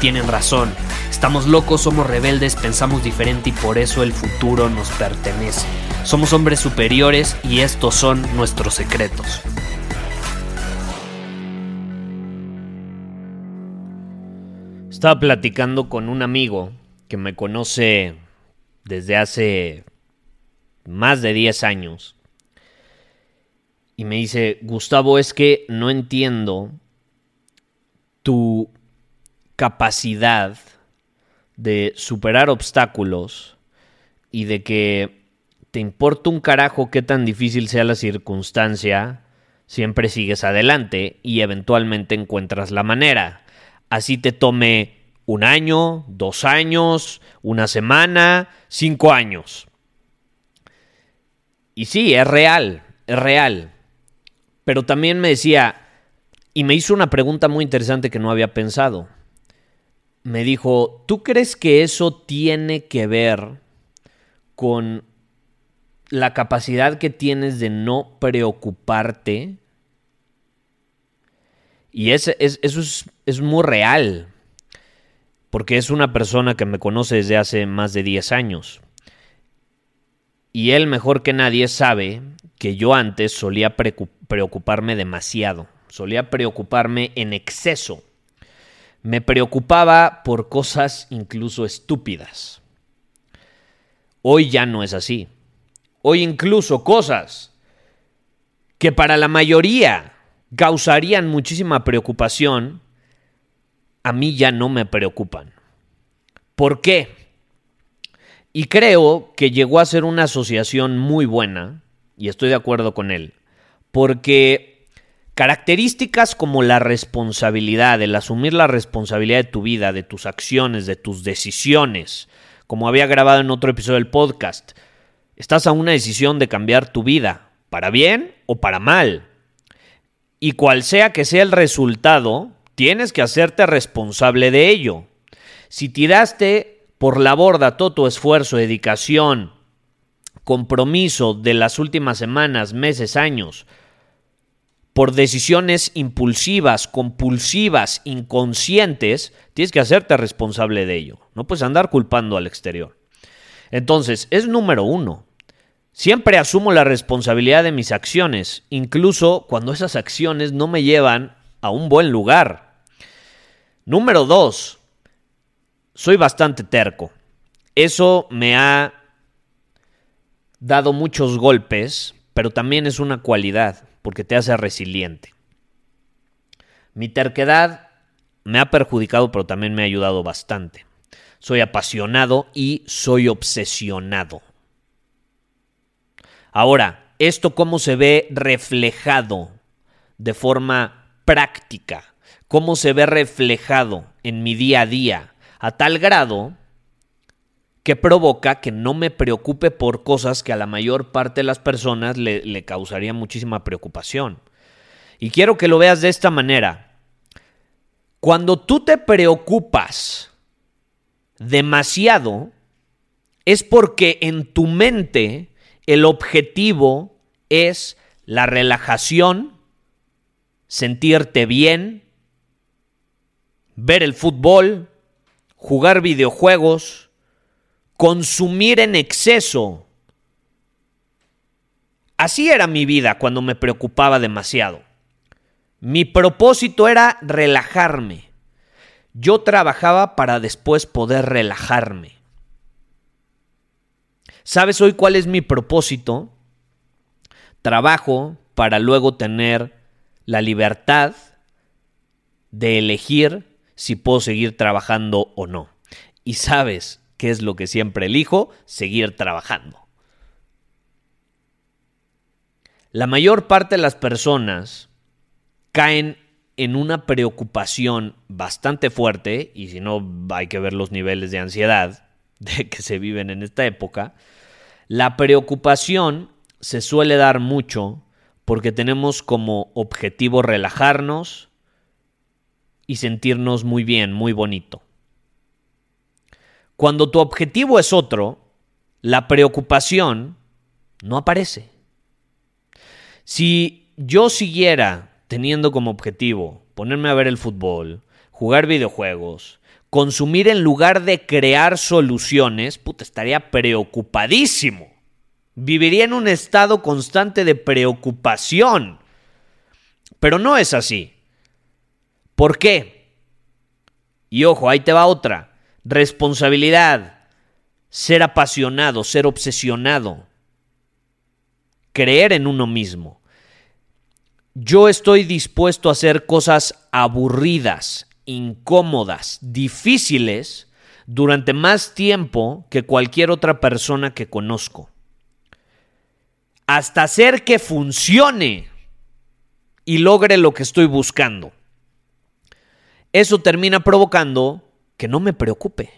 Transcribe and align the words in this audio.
tienen 0.00 0.26
razón. 0.26 0.72
Estamos 1.10 1.46
locos, 1.46 1.82
somos 1.82 2.06
rebeldes, 2.06 2.56
pensamos 2.56 3.04
diferente 3.04 3.50
y 3.50 3.52
por 3.52 3.76
eso 3.78 4.02
el 4.02 4.12
futuro 4.12 4.70
nos 4.70 4.90
pertenece. 4.92 5.66
Somos 6.04 6.32
hombres 6.32 6.58
superiores 6.58 7.36
y 7.44 7.60
estos 7.60 7.94
son 7.94 8.22
nuestros 8.34 8.74
secretos. 8.74 9.42
Estaba 14.88 15.20
platicando 15.20 15.88
con 15.88 16.08
un 16.08 16.22
amigo 16.22 16.72
que 17.08 17.16
me 17.16 17.34
conoce 17.36 18.14
desde 18.84 19.16
hace 19.16 19.84
más 20.86 21.22
de 21.22 21.32
10 21.34 21.64
años. 21.64 22.16
Y 23.96 24.04
me 24.04 24.16
dice, 24.16 24.58
Gustavo, 24.62 25.18
es 25.18 25.34
que 25.34 25.66
no 25.68 25.90
entiendo 25.90 26.70
tu 28.22 28.70
capacidad 29.60 30.56
de 31.58 31.92
superar 31.94 32.48
obstáculos 32.48 33.58
y 34.30 34.44
de 34.44 34.62
que 34.62 35.20
te 35.70 35.80
importa 35.80 36.30
un 36.30 36.40
carajo 36.40 36.90
qué 36.90 37.02
tan 37.02 37.26
difícil 37.26 37.68
sea 37.68 37.84
la 37.84 37.94
circunstancia, 37.94 39.20
siempre 39.66 40.08
sigues 40.08 40.44
adelante 40.44 41.20
y 41.22 41.42
eventualmente 41.42 42.14
encuentras 42.14 42.70
la 42.70 42.84
manera. 42.84 43.42
Así 43.90 44.16
te 44.16 44.32
tome 44.32 44.94
un 45.26 45.44
año, 45.44 46.06
dos 46.08 46.46
años, 46.46 47.20
una 47.42 47.68
semana, 47.68 48.48
cinco 48.68 49.12
años. 49.12 49.68
Y 51.74 51.84
sí, 51.84 52.14
es 52.14 52.26
real, 52.26 52.82
es 53.06 53.18
real. 53.18 53.74
Pero 54.64 54.84
también 54.84 55.20
me 55.20 55.28
decía, 55.28 55.86
y 56.54 56.64
me 56.64 56.72
hizo 56.72 56.94
una 56.94 57.10
pregunta 57.10 57.46
muy 57.48 57.62
interesante 57.62 58.08
que 58.08 58.18
no 58.18 58.30
había 58.30 58.54
pensado. 58.54 59.19
Me 60.22 60.44
dijo, 60.44 61.04
¿tú 61.06 61.22
crees 61.22 61.56
que 61.56 61.82
eso 61.82 62.14
tiene 62.14 62.84
que 62.84 63.06
ver 63.06 63.60
con 64.54 65.04
la 66.08 66.34
capacidad 66.34 66.98
que 66.98 67.10
tienes 67.10 67.58
de 67.58 67.70
no 67.70 68.18
preocuparte? 68.20 69.56
Y 71.90 72.10
eso 72.10 72.32
es, 72.38 72.58
es 73.26 73.40
muy 73.40 73.64
real 73.64 74.28
porque 75.50 75.76
es 75.76 75.90
una 75.90 76.12
persona 76.12 76.54
que 76.54 76.64
me 76.64 76.78
conoce 76.78 77.16
desde 77.16 77.36
hace 77.36 77.66
más 77.66 77.92
de 77.92 78.04
10 78.04 78.32
años. 78.32 78.80
Y 80.52 80.70
él 80.70 80.86
mejor 80.86 81.22
que 81.22 81.32
nadie 81.32 81.68
sabe 81.68 82.22
que 82.58 82.76
yo 82.76 82.94
antes 82.94 83.32
solía 83.32 83.76
preocuparme 83.76 84.96
demasiado, 84.96 85.66
solía 85.88 86.30
preocuparme 86.30 87.12
en 87.16 87.32
exceso. 87.32 88.02
Me 89.02 89.20
preocupaba 89.20 90.22
por 90.24 90.48
cosas 90.48 91.06
incluso 91.10 91.64
estúpidas. 91.64 92.60
Hoy 94.22 94.50
ya 94.50 94.66
no 94.66 94.82
es 94.82 94.92
así. 94.92 95.28
Hoy 96.02 96.22
incluso 96.22 96.84
cosas 96.84 97.54
que 98.78 98.92
para 98.92 99.16
la 99.16 99.28
mayoría 99.28 100.14
causarían 100.56 101.28
muchísima 101.28 101.84
preocupación, 101.84 102.80
a 104.02 104.12
mí 104.12 104.36
ya 104.36 104.52
no 104.52 104.68
me 104.68 104.86
preocupan. 104.86 105.52
¿Por 106.54 106.80
qué? 106.80 107.08
Y 108.52 108.64
creo 108.64 109.32
que 109.36 109.50
llegó 109.50 109.78
a 109.78 109.86
ser 109.86 110.04
una 110.04 110.24
asociación 110.24 110.98
muy 110.98 111.24
buena, 111.24 111.82
y 112.16 112.28
estoy 112.28 112.48
de 112.48 112.56
acuerdo 112.56 112.94
con 112.94 113.10
él, 113.10 113.34
porque 113.92 114.69
características 115.40 116.34
como 116.34 116.62
la 116.62 116.80
responsabilidad, 116.80 118.02
el 118.02 118.14
asumir 118.14 118.52
la 118.52 118.66
responsabilidad 118.66 119.38
de 119.38 119.50
tu 119.50 119.62
vida, 119.62 119.90
de 119.90 120.02
tus 120.02 120.26
acciones, 120.26 120.84
de 120.84 120.96
tus 120.96 121.24
decisiones, 121.24 122.28
como 122.66 122.86
había 122.86 123.06
grabado 123.06 123.40
en 123.40 123.50
otro 123.50 123.70
episodio 123.70 123.94
del 123.94 124.08
podcast, 124.08 124.72
estás 125.36 125.66
a 125.66 125.72
una 125.72 125.92
decisión 125.92 126.38
de 126.38 126.48
cambiar 126.48 126.92
tu 126.92 127.04
vida, 127.04 127.52
para 127.70 127.88
bien 127.88 128.34
o 128.44 128.60
para 128.60 128.80
mal. 128.80 129.28
Y 130.40 130.52
cual 130.52 130.82
sea 130.82 131.14
que 131.14 131.24
sea 131.24 131.42
el 131.42 131.52
resultado, 131.52 132.50
tienes 132.74 133.14
que 133.14 133.22
hacerte 133.22 133.64
responsable 133.64 134.50
de 134.50 134.68
ello. 134.68 135.06
Si 135.70 135.88
tiraste 135.88 136.84
por 136.98 137.18
la 137.18 137.32
borda 137.32 137.78
todo 137.78 137.94
tu 137.94 138.06
esfuerzo, 138.06 138.58
dedicación, 138.58 139.54
compromiso 140.44 141.32
de 141.32 141.54
las 141.54 141.78
últimas 141.78 142.18
semanas, 142.18 142.74
meses, 142.74 143.16
años, 143.16 143.64
por 144.92 145.12
decisiones 145.12 145.92
impulsivas, 145.94 146.88
compulsivas, 146.88 148.02
inconscientes, 148.04 149.32
tienes 149.54 149.70
que 149.70 149.80
hacerte 149.80 150.16
responsable 150.16 150.84
de 150.84 150.96
ello. 150.96 151.20
No 151.34 151.46
puedes 151.46 151.62
andar 151.62 151.90
culpando 151.90 152.36
al 152.36 152.46
exterior. 152.46 152.98
Entonces, 153.70 154.26
es 154.30 154.48
número 154.48 154.82
uno. 154.82 155.26
Siempre 155.92 156.38
asumo 156.38 156.72
la 156.72 156.84
responsabilidad 156.84 157.62
de 157.62 157.72
mis 157.72 157.92
acciones, 157.92 158.64
incluso 158.70 159.46
cuando 159.48 159.72
esas 159.72 159.96
acciones 159.96 160.52
no 160.52 160.66
me 160.66 160.82
llevan 160.82 161.36
a 161.60 161.70
un 161.70 161.88
buen 161.88 162.10
lugar. 162.10 162.82
Número 163.84 164.24
dos, 164.24 164.78
soy 165.94 166.16
bastante 166.16 166.64
terco. 166.64 167.10
Eso 167.74 168.26
me 168.30 168.56
ha 168.56 168.94
dado 170.58 170.92
muchos 170.92 171.38
golpes, 171.38 172.14
pero 172.34 172.50
también 172.50 172.86
es 172.86 172.98
una 172.98 173.22
cualidad 173.22 173.89
porque 174.02 174.24
te 174.24 174.36
hace 174.36 174.56
resiliente. 174.56 175.34
Mi 176.94 177.08
terquedad 177.08 177.88
me 178.44 178.58
ha 178.58 178.70
perjudicado, 178.70 179.30
pero 179.32 179.46
también 179.46 179.74
me 179.74 179.82
ha 179.82 179.86
ayudado 179.86 180.22
bastante. 180.22 180.86
Soy 181.38 181.60
apasionado 181.60 182.48
y 182.54 182.82
soy 182.86 183.28
obsesionado. 183.28 184.42
Ahora, 186.52 187.12
¿esto 187.18 187.54
cómo 187.54 187.78
se 187.78 187.96
ve 187.96 188.28
reflejado 188.30 189.50
de 190.18 190.34
forma 190.34 191.14
práctica? 191.24 192.10
cómo 192.50 192.74
se 192.74 192.92
ve 192.92 193.06
reflejado 193.06 194.06
en 194.24 194.42
mi 194.42 194.56
día 194.56 194.80
a 194.80 194.86
día, 194.86 195.34
a 195.60 195.70
tal 195.70 196.00
grado 196.00 196.56
que 197.82 197.96
provoca 197.96 198.60
que 198.60 198.72
no 198.72 198.94
me 198.94 199.10
preocupe 199.10 199.70
por 199.70 200.02
cosas 200.02 200.42
que 200.42 200.52
a 200.52 200.56
la 200.56 200.66
mayor 200.66 201.12
parte 201.12 201.40
de 201.40 201.44
las 201.44 201.58
personas 201.58 202.16
le, 202.18 202.64
causaría 202.64 203.12
muchísima 203.12 203.64
preocupación. 203.64 204.38
Y 205.18 205.30
quiero 205.30 205.56
que 205.56 205.68
lo 205.68 205.78
veas 205.78 206.00
de 206.00 206.08
esta 206.08 206.30
manera. 206.30 206.98
Cuando 208.20 208.58
tú 208.58 208.80
te 208.80 208.98
preocupas 208.98 210.30
demasiado, 211.38 212.50
es 213.46 213.62
porque 213.62 214.18
en 214.20 214.44
tu 214.52 214.66
mente 214.66 215.48
el 215.86 216.04
objetivo 216.04 217.16
es 217.48 217.96
la 218.26 218.46
relajación, 218.46 219.54
sentirte 220.68 221.46
bien, 221.46 222.04
ver 223.74 224.02
el 224.02 224.12
fútbol, 224.12 224.90
jugar 225.56 226.02
videojuegos, 226.02 227.09
consumir 228.00 228.80
en 228.80 228.94
exceso. 228.94 229.86
Así 232.16 232.50
era 232.50 232.66
mi 232.66 232.86
vida 232.86 233.18
cuando 233.18 233.42
me 233.42 233.54
preocupaba 233.54 234.18
demasiado. 234.18 234.82
Mi 235.80 236.06
propósito 236.06 236.88
era 236.88 237.18
relajarme. 237.20 238.30
Yo 239.12 239.42
trabajaba 239.42 240.16
para 240.16 240.40
después 240.40 240.86
poder 240.86 241.26
relajarme. 241.26 242.16
¿Sabes 244.44 244.80
hoy 244.80 244.94
cuál 244.94 245.14
es 245.14 245.26
mi 245.26 245.42
propósito? 245.42 246.32
Trabajo 247.60 248.38
para 248.54 248.78
luego 248.78 249.18
tener 249.18 249.74
la 250.24 250.40
libertad 250.40 251.14
de 252.50 252.78
elegir 252.78 253.58
si 253.74 253.94
puedo 253.94 254.20
seguir 254.20 254.56
trabajando 254.56 255.34
o 255.36 255.46
no. 255.46 255.68
Y 256.24 256.34
sabes, 256.34 257.00
¿Qué 257.20 257.28
es 257.28 257.42
lo 257.42 257.54
que 257.54 257.66
siempre 257.66 258.06
elijo? 258.06 258.48
Seguir 258.64 259.14
trabajando. 259.14 259.78
La 262.92 263.06
mayor 263.06 263.46
parte 263.46 263.76
de 263.76 263.82
las 263.82 263.94
personas 263.94 264.88
caen 265.70 266.16
en 266.56 266.76
una 266.76 267.04
preocupación 267.04 268.16
bastante 268.28 268.88
fuerte, 268.88 269.52
y 269.54 269.68
si 269.68 269.80
no 269.80 270.10
hay 270.30 270.46
que 270.46 270.60
ver 270.60 270.72
los 270.72 270.92
niveles 270.92 271.30
de 271.30 271.40
ansiedad 271.40 272.08
de 272.38 272.70
que 272.70 272.80
se 272.80 272.98
viven 272.98 273.28
en 273.28 273.42
esta 273.42 273.66
época, 273.66 274.14
la 274.88 275.18
preocupación 275.18 276.30
se 276.60 276.80
suele 276.80 277.16
dar 277.16 277.38
mucho 277.38 278.02
porque 278.46 278.72
tenemos 278.72 279.22
como 279.22 279.70
objetivo 279.74 280.40
relajarnos 280.40 281.50
y 282.86 282.96
sentirnos 282.96 283.64
muy 283.64 283.84
bien, 283.84 284.10
muy 284.10 284.32
bonito. 284.32 284.80
Cuando 286.80 287.10
tu 287.10 287.18
objetivo 287.18 287.78
es 287.78 287.92
otro, 287.92 288.38
la 289.02 289.28
preocupación 289.28 290.38
no 291.02 291.18
aparece. 291.18 291.68
Si 293.24 293.92
yo 293.98 294.30
siguiera 294.30 295.12
teniendo 295.28 295.72
como 295.72 295.90
objetivo 295.90 296.62
ponerme 296.74 297.10
a 297.10 297.12
ver 297.12 297.26
el 297.26 297.36
fútbol, 297.36 298.00
jugar 298.30 298.66
videojuegos, 298.66 299.60
consumir 299.90 300.48
en 300.48 300.62
lugar 300.62 301.02
de 301.02 301.26
crear 301.26 301.76
soluciones, 301.76 302.78
puta, 302.78 303.04
estaría 303.04 303.50
preocupadísimo. 303.50 304.90
Viviría 305.56 306.04
en 306.04 306.14
un 306.14 306.28
estado 306.28 306.80
constante 306.80 307.44
de 307.44 307.56
preocupación. 307.56 309.00
Pero 310.18 310.38
no 310.38 310.56
es 310.56 310.72
así. 310.72 311.12
¿Por 312.34 312.56
qué? 312.56 313.12
Y 314.30 314.44
ojo, 314.44 314.70
ahí 314.70 314.80
te 314.80 314.94
va 314.94 315.04
otra. 315.04 315.49
Responsabilidad. 315.84 317.24
Ser 317.88 318.22
apasionado, 318.22 319.04
ser 319.04 319.26
obsesionado. 319.26 320.26
Creer 321.92 322.32
en 322.32 322.46
uno 322.46 322.66
mismo 322.66 323.20
yo 324.54 324.88
estoy 324.88 325.24
dispuesto 325.24 325.88
a 325.88 325.92
hacer 325.92 326.26
cosas 326.26 326.88
aburridas, 326.90 328.08
incómodas, 328.24 329.38
difíciles 329.40 330.68
durante 331.06 331.52
más 331.52 331.94
tiempo 331.94 332.66
que 332.68 332.82
cualquier 332.82 333.30
otra 333.30 333.60
persona 333.60 334.12
que 334.12 334.28
conozco. 334.28 334.90
Hasta 336.66 337.02
hacer 337.02 337.44
que 337.44 337.58
funcione 337.58 338.68
y 339.84 339.98
logre 339.98 340.36
lo 340.36 340.52
que 340.52 340.62
estoy 340.62 340.86
buscando. 340.86 341.52
Eso 343.12 343.38
termina 343.38 343.80
provocando 343.80 344.62
que 345.00 345.08
no 345.08 345.18
me 345.18 345.32
preocupe. 345.32 345.88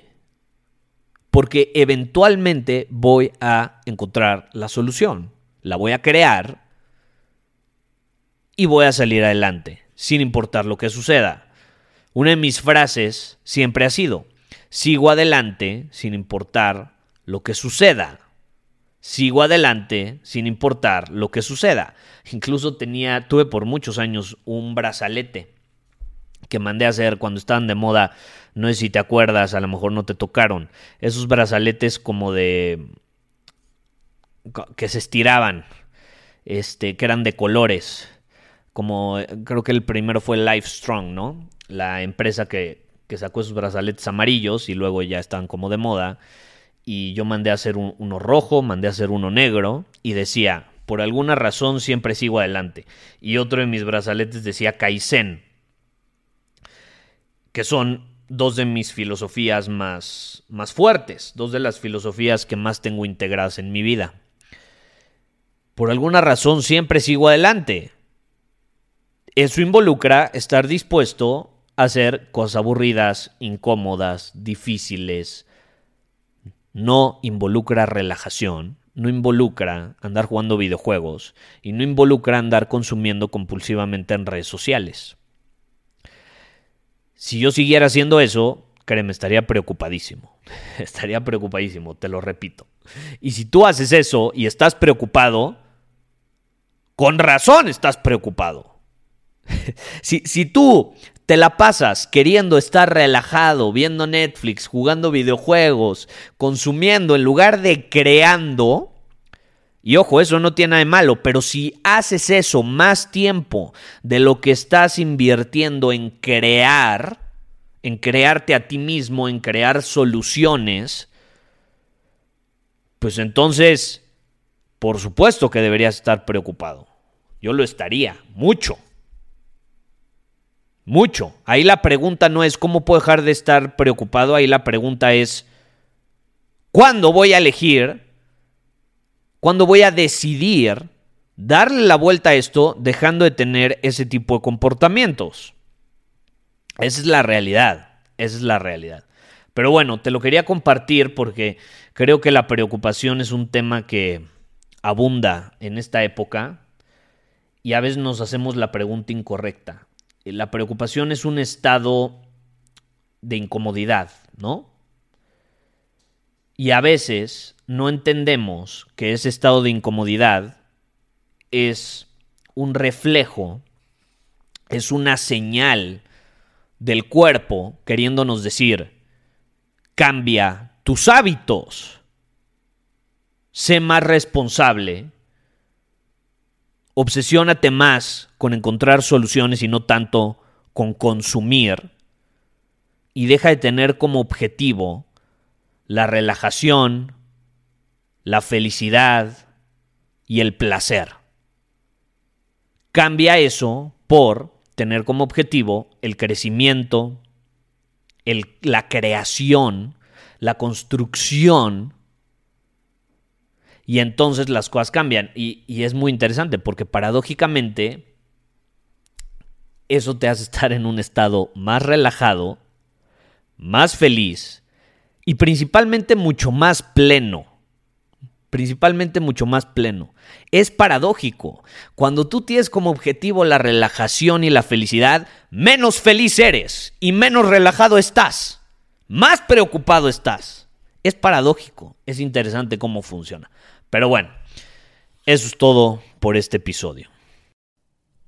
Porque 1.32 1.72
eventualmente 1.74 2.86
voy 2.88 3.32
a 3.40 3.80
encontrar 3.84 4.48
la 4.52 4.68
solución. 4.68 5.32
La 5.60 5.74
voy 5.74 5.90
a 5.90 6.02
crear 6.02 6.62
y 8.54 8.66
voy 8.66 8.84
a 8.84 8.92
salir 8.92 9.24
adelante, 9.24 9.82
sin 9.96 10.20
importar 10.20 10.66
lo 10.66 10.76
que 10.76 10.88
suceda. 10.88 11.50
Una 12.12 12.30
de 12.30 12.36
mis 12.36 12.60
frases 12.60 13.40
siempre 13.42 13.84
ha 13.84 13.90
sido, 13.90 14.28
sigo 14.70 15.10
adelante 15.10 15.88
sin 15.90 16.14
importar 16.14 16.94
lo 17.24 17.42
que 17.42 17.54
suceda. 17.54 18.20
Sigo 19.00 19.42
adelante 19.42 20.20
sin 20.22 20.46
importar 20.46 21.10
lo 21.10 21.32
que 21.32 21.42
suceda. 21.42 21.96
Incluso 22.30 22.76
tenía, 22.76 23.26
tuve 23.26 23.46
por 23.46 23.64
muchos 23.64 23.98
años 23.98 24.38
un 24.44 24.76
brazalete 24.76 25.56
que 26.52 26.58
mandé 26.58 26.84
a 26.84 26.90
hacer 26.90 27.16
cuando 27.16 27.38
estaban 27.38 27.66
de 27.66 27.74
moda. 27.74 28.12
No 28.54 28.68
sé 28.68 28.74
si 28.74 28.90
te 28.90 28.98
acuerdas, 28.98 29.54
a 29.54 29.60
lo 29.60 29.68
mejor 29.68 29.92
no 29.92 30.04
te 30.04 30.14
tocaron. 30.14 30.68
Esos 31.00 31.26
brazaletes 31.26 31.98
como 31.98 32.32
de 32.32 32.86
que 34.76 34.88
se 34.88 34.98
estiraban, 34.98 35.64
este, 36.44 36.96
que 36.96 37.04
eran 37.04 37.22
de 37.24 37.34
colores 37.34 38.08
como 38.72 39.18
eh, 39.18 39.26
creo 39.44 39.62
que 39.62 39.72
el 39.72 39.82
primero 39.82 40.20
fue 40.20 40.36
Life 40.36 40.68
Strong, 40.68 41.12
¿no? 41.12 41.48
La 41.68 42.02
empresa 42.02 42.46
que, 42.46 42.82
sacó 43.16 43.42
esos 43.42 43.52
brazaletes 43.52 44.08
amarillos 44.08 44.70
y 44.70 44.74
luego 44.74 45.02
ya 45.02 45.18
están 45.18 45.46
como 45.46 45.68
de 45.68 45.76
moda. 45.76 46.18
Y 46.84 47.12
yo 47.12 47.26
mandé 47.26 47.50
a 47.50 47.54
hacer 47.54 47.76
uno 47.76 48.18
rojo, 48.18 48.62
mandé 48.62 48.88
a 48.88 48.90
hacer 48.90 49.10
uno 49.10 49.30
negro 49.30 49.84
y 50.02 50.14
decía, 50.14 50.68
por 50.86 51.02
alguna 51.02 51.34
razón 51.34 51.80
siempre 51.80 52.14
sigo 52.14 52.40
adelante. 52.40 52.86
Y 53.20 53.36
otro 53.36 53.60
de 53.60 53.66
mis 53.66 53.84
brazaletes 53.84 54.44
decía 54.44 54.78
Kaizen, 54.78 55.42
que 57.52 57.64
son 57.64 58.08
dos 58.28 58.56
de 58.56 58.64
mis 58.64 58.92
filosofías 58.92 59.68
más, 59.68 60.44
más 60.48 60.72
fuertes, 60.72 61.32
dos 61.36 61.52
de 61.52 61.60
las 61.60 61.78
filosofías 61.78 62.46
que 62.46 62.56
más 62.56 62.80
tengo 62.80 63.04
integradas 63.04 63.58
en 63.58 63.72
mi 63.72 63.82
vida. 63.82 64.14
Por 65.74 65.90
alguna 65.90 66.20
razón 66.20 66.62
siempre 66.62 67.00
sigo 67.00 67.28
adelante. 67.28 67.92
Eso 69.34 69.60
involucra 69.60 70.30
estar 70.34 70.66
dispuesto 70.66 71.50
a 71.76 71.84
hacer 71.84 72.30
cosas 72.30 72.56
aburridas, 72.56 73.36
incómodas, 73.38 74.32
difíciles. 74.34 75.46
No 76.72 77.18
involucra 77.22 77.86
relajación, 77.86 78.78
no 78.94 79.08
involucra 79.08 79.96
andar 80.00 80.26
jugando 80.26 80.56
videojuegos 80.56 81.34
y 81.62 81.72
no 81.72 81.82
involucra 81.82 82.38
andar 82.38 82.68
consumiendo 82.68 83.28
compulsivamente 83.28 84.14
en 84.14 84.26
redes 84.26 84.46
sociales. 84.46 85.16
Si 87.22 87.38
yo 87.38 87.52
siguiera 87.52 87.86
haciendo 87.86 88.18
eso, 88.18 88.66
créeme, 88.84 89.12
estaría 89.12 89.46
preocupadísimo. 89.46 90.36
Estaría 90.80 91.20
preocupadísimo, 91.20 91.94
te 91.94 92.08
lo 92.08 92.20
repito. 92.20 92.66
Y 93.20 93.30
si 93.30 93.44
tú 93.44 93.64
haces 93.64 93.92
eso 93.92 94.32
y 94.34 94.46
estás 94.46 94.74
preocupado, 94.74 95.56
con 96.96 97.20
razón 97.20 97.68
estás 97.68 97.96
preocupado. 97.96 98.80
si, 100.02 100.46
tú 100.46 100.94
te 101.24 101.36
la 101.36 101.56
pasas 101.56 102.08
queriendo 102.08 102.58
estar 102.58 102.92
relajado, 102.92 103.72
viendo 103.72 104.08
Netflix, 104.08 104.66
jugando 104.66 105.12
videojuegos, 105.12 106.08
consumiendo 106.38 107.14
en 107.14 107.22
lugar 107.22 107.62
de 107.62 107.88
creando, 107.88 108.91
y 109.82 109.96
ojo, 109.96 110.20
eso 110.20 110.38
no 110.38 110.54
tiene 110.54 110.70
nada 110.70 110.78
de 110.78 110.84
malo, 110.84 111.22
pero 111.22 111.42
si 111.42 111.80
haces 111.82 112.30
eso 112.30 112.62
más 112.62 113.10
tiempo 113.10 113.74
de 114.04 114.20
lo 114.20 114.40
que 114.40 114.52
estás 114.52 115.00
invirtiendo 115.00 115.92
en 115.92 116.10
crear, 116.10 117.18
en 117.82 117.96
crearte 117.96 118.54
a 118.54 118.68
ti 118.68 118.78
mismo, 118.78 119.28
en 119.28 119.40
crear 119.40 119.82
soluciones, 119.82 121.08
pues 123.00 123.18
entonces, 123.18 124.04
por 124.78 125.00
supuesto 125.00 125.50
que 125.50 125.60
deberías 125.60 125.96
estar 125.96 126.24
preocupado. 126.24 126.86
Yo 127.40 127.52
lo 127.52 127.64
estaría, 127.64 128.16
mucho. 128.36 128.78
Mucho. 130.84 131.34
Ahí 131.44 131.64
la 131.64 131.82
pregunta 131.82 132.28
no 132.28 132.44
es 132.44 132.56
cómo 132.56 132.84
puedo 132.84 133.00
dejar 133.00 133.22
de 133.22 133.32
estar 133.32 133.74
preocupado, 133.74 134.36
ahí 134.36 134.46
la 134.46 134.62
pregunta 134.62 135.12
es 135.12 135.44
¿cuándo 136.70 137.12
voy 137.12 137.32
a 137.32 137.38
elegir? 137.38 138.11
¿Cuándo 139.42 139.66
voy 139.66 139.82
a 139.82 139.90
decidir 139.90 140.88
darle 141.34 141.82
la 141.82 141.96
vuelta 141.96 142.30
a 142.30 142.34
esto 142.34 142.76
dejando 142.78 143.24
de 143.24 143.32
tener 143.32 143.80
ese 143.82 144.06
tipo 144.06 144.36
de 144.36 144.40
comportamientos? 144.40 145.54
Esa 146.78 147.00
es 147.00 147.08
la 147.08 147.22
realidad, 147.22 147.98
esa 148.18 148.36
es 148.36 148.42
la 148.42 148.60
realidad. 148.60 149.02
Pero 149.52 149.72
bueno, 149.72 150.00
te 150.00 150.12
lo 150.12 150.20
quería 150.20 150.44
compartir 150.44 151.16
porque 151.16 151.58
creo 151.92 152.20
que 152.20 152.30
la 152.30 152.46
preocupación 152.46 153.20
es 153.20 153.32
un 153.32 153.48
tema 153.48 153.84
que 153.84 154.24
abunda 154.80 155.54
en 155.58 155.76
esta 155.76 156.04
época 156.04 156.60
y 157.64 157.72
a 157.72 157.80
veces 157.80 157.98
nos 157.98 158.20
hacemos 158.20 158.54
la 158.54 158.70
pregunta 158.70 159.12
incorrecta. 159.12 159.88
La 160.22 160.52
preocupación 160.52 161.10
es 161.10 161.24
un 161.24 161.40
estado 161.40 162.22
de 163.22 163.38
incomodidad, 163.38 164.12
¿no? 164.36 164.71
Y 166.62 166.70
a 166.70 166.80
veces 166.80 167.56
no 167.66 167.88
entendemos 167.88 168.86
que 168.94 169.12
ese 169.12 169.28
estado 169.28 169.62
de 169.62 169.70
incomodidad 169.70 170.58
es 171.50 172.06
un 172.54 172.74
reflejo, 172.74 173.62
es 174.68 174.92
una 174.92 175.16
señal 175.16 176.02
del 176.78 177.08
cuerpo 177.08 177.80
queriéndonos 177.84 178.44
decir, 178.44 178.92
cambia 179.96 180.70
tus 180.84 181.08
hábitos, 181.08 182.00
sé 183.50 183.80
más 183.80 184.04
responsable, 184.04 185.10
obsesiónate 186.94 187.72
más 187.72 188.30
con 188.38 188.54
encontrar 188.54 189.02
soluciones 189.02 189.64
y 189.64 189.66
no 189.66 189.82
tanto 189.82 190.40
con 190.74 190.94
consumir. 190.94 191.90
Y 193.14 193.26
deja 193.26 193.48
de 193.48 193.56
tener 193.56 193.98
como 193.98 194.20
objetivo 194.20 195.06
la 195.92 196.06
relajación, 196.06 197.12
la 198.24 198.40
felicidad 198.40 199.46
y 200.26 200.40
el 200.40 200.54
placer. 200.56 201.10
Cambia 202.92 203.36
eso 203.36 203.94
por 204.06 204.54
tener 204.74 205.04
como 205.04 205.22
objetivo 205.22 205.90
el 206.00 206.16
crecimiento, 206.16 207.20
la 208.62 208.88
creación, 208.88 209.94
la 210.38 210.54
construcción 210.54 211.92
y 213.84 213.98
entonces 213.98 214.48
las 214.48 214.70
cosas 214.70 214.90
cambian. 214.90 215.30
Y, 215.34 215.82
es 215.82 215.92
muy 215.92 216.10
interesante 216.10 216.58
porque 216.58 216.86
paradójicamente 216.86 218.16
eso 219.88 220.16
te 220.16 220.26
hace 220.26 220.44
estar 220.44 220.72
en 220.72 220.86
un 220.86 220.98
estado 220.98 221.52
más 221.54 221.82
relajado, 221.82 222.56
más 223.58 223.94
feliz 223.94 224.61
y 225.24 225.34
principalmente 225.34 226.16
mucho 226.16 226.50
más 226.50 226.82
pleno. 226.82 227.46
Principalmente 228.50 229.20
mucho 229.20 229.46
más 229.46 229.64
pleno. 229.64 230.14
Es 230.50 230.70
paradójico. 230.70 231.64
Cuando 231.94 232.28
tú 232.28 232.42
tienes 232.42 232.68
como 232.68 232.90
objetivo 232.90 233.44
la 233.44 233.56
relajación 233.56 234.44
y 234.44 234.50
la 234.50 234.62
felicidad, 234.62 235.26
menos 235.50 236.00
feliz 236.00 236.38
eres 236.38 236.94
y 237.00 237.12
menos 237.12 237.48
relajado 237.48 237.96
estás. 237.96 238.60
Más 239.08 239.40
preocupado 239.40 240.08
estás. 240.08 240.68
Es 241.02 241.14
paradójico. 241.14 241.96
Es 242.04 242.20
interesante 242.20 242.78
cómo 242.78 243.00
funciona. 243.00 243.50
Pero 243.88 244.08
bueno, 244.08 244.30
eso 245.24 245.46
es 245.46 245.56
todo 245.56 246.02
por 246.20 246.36
este 246.36 246.58
episodio. 246.58 247.08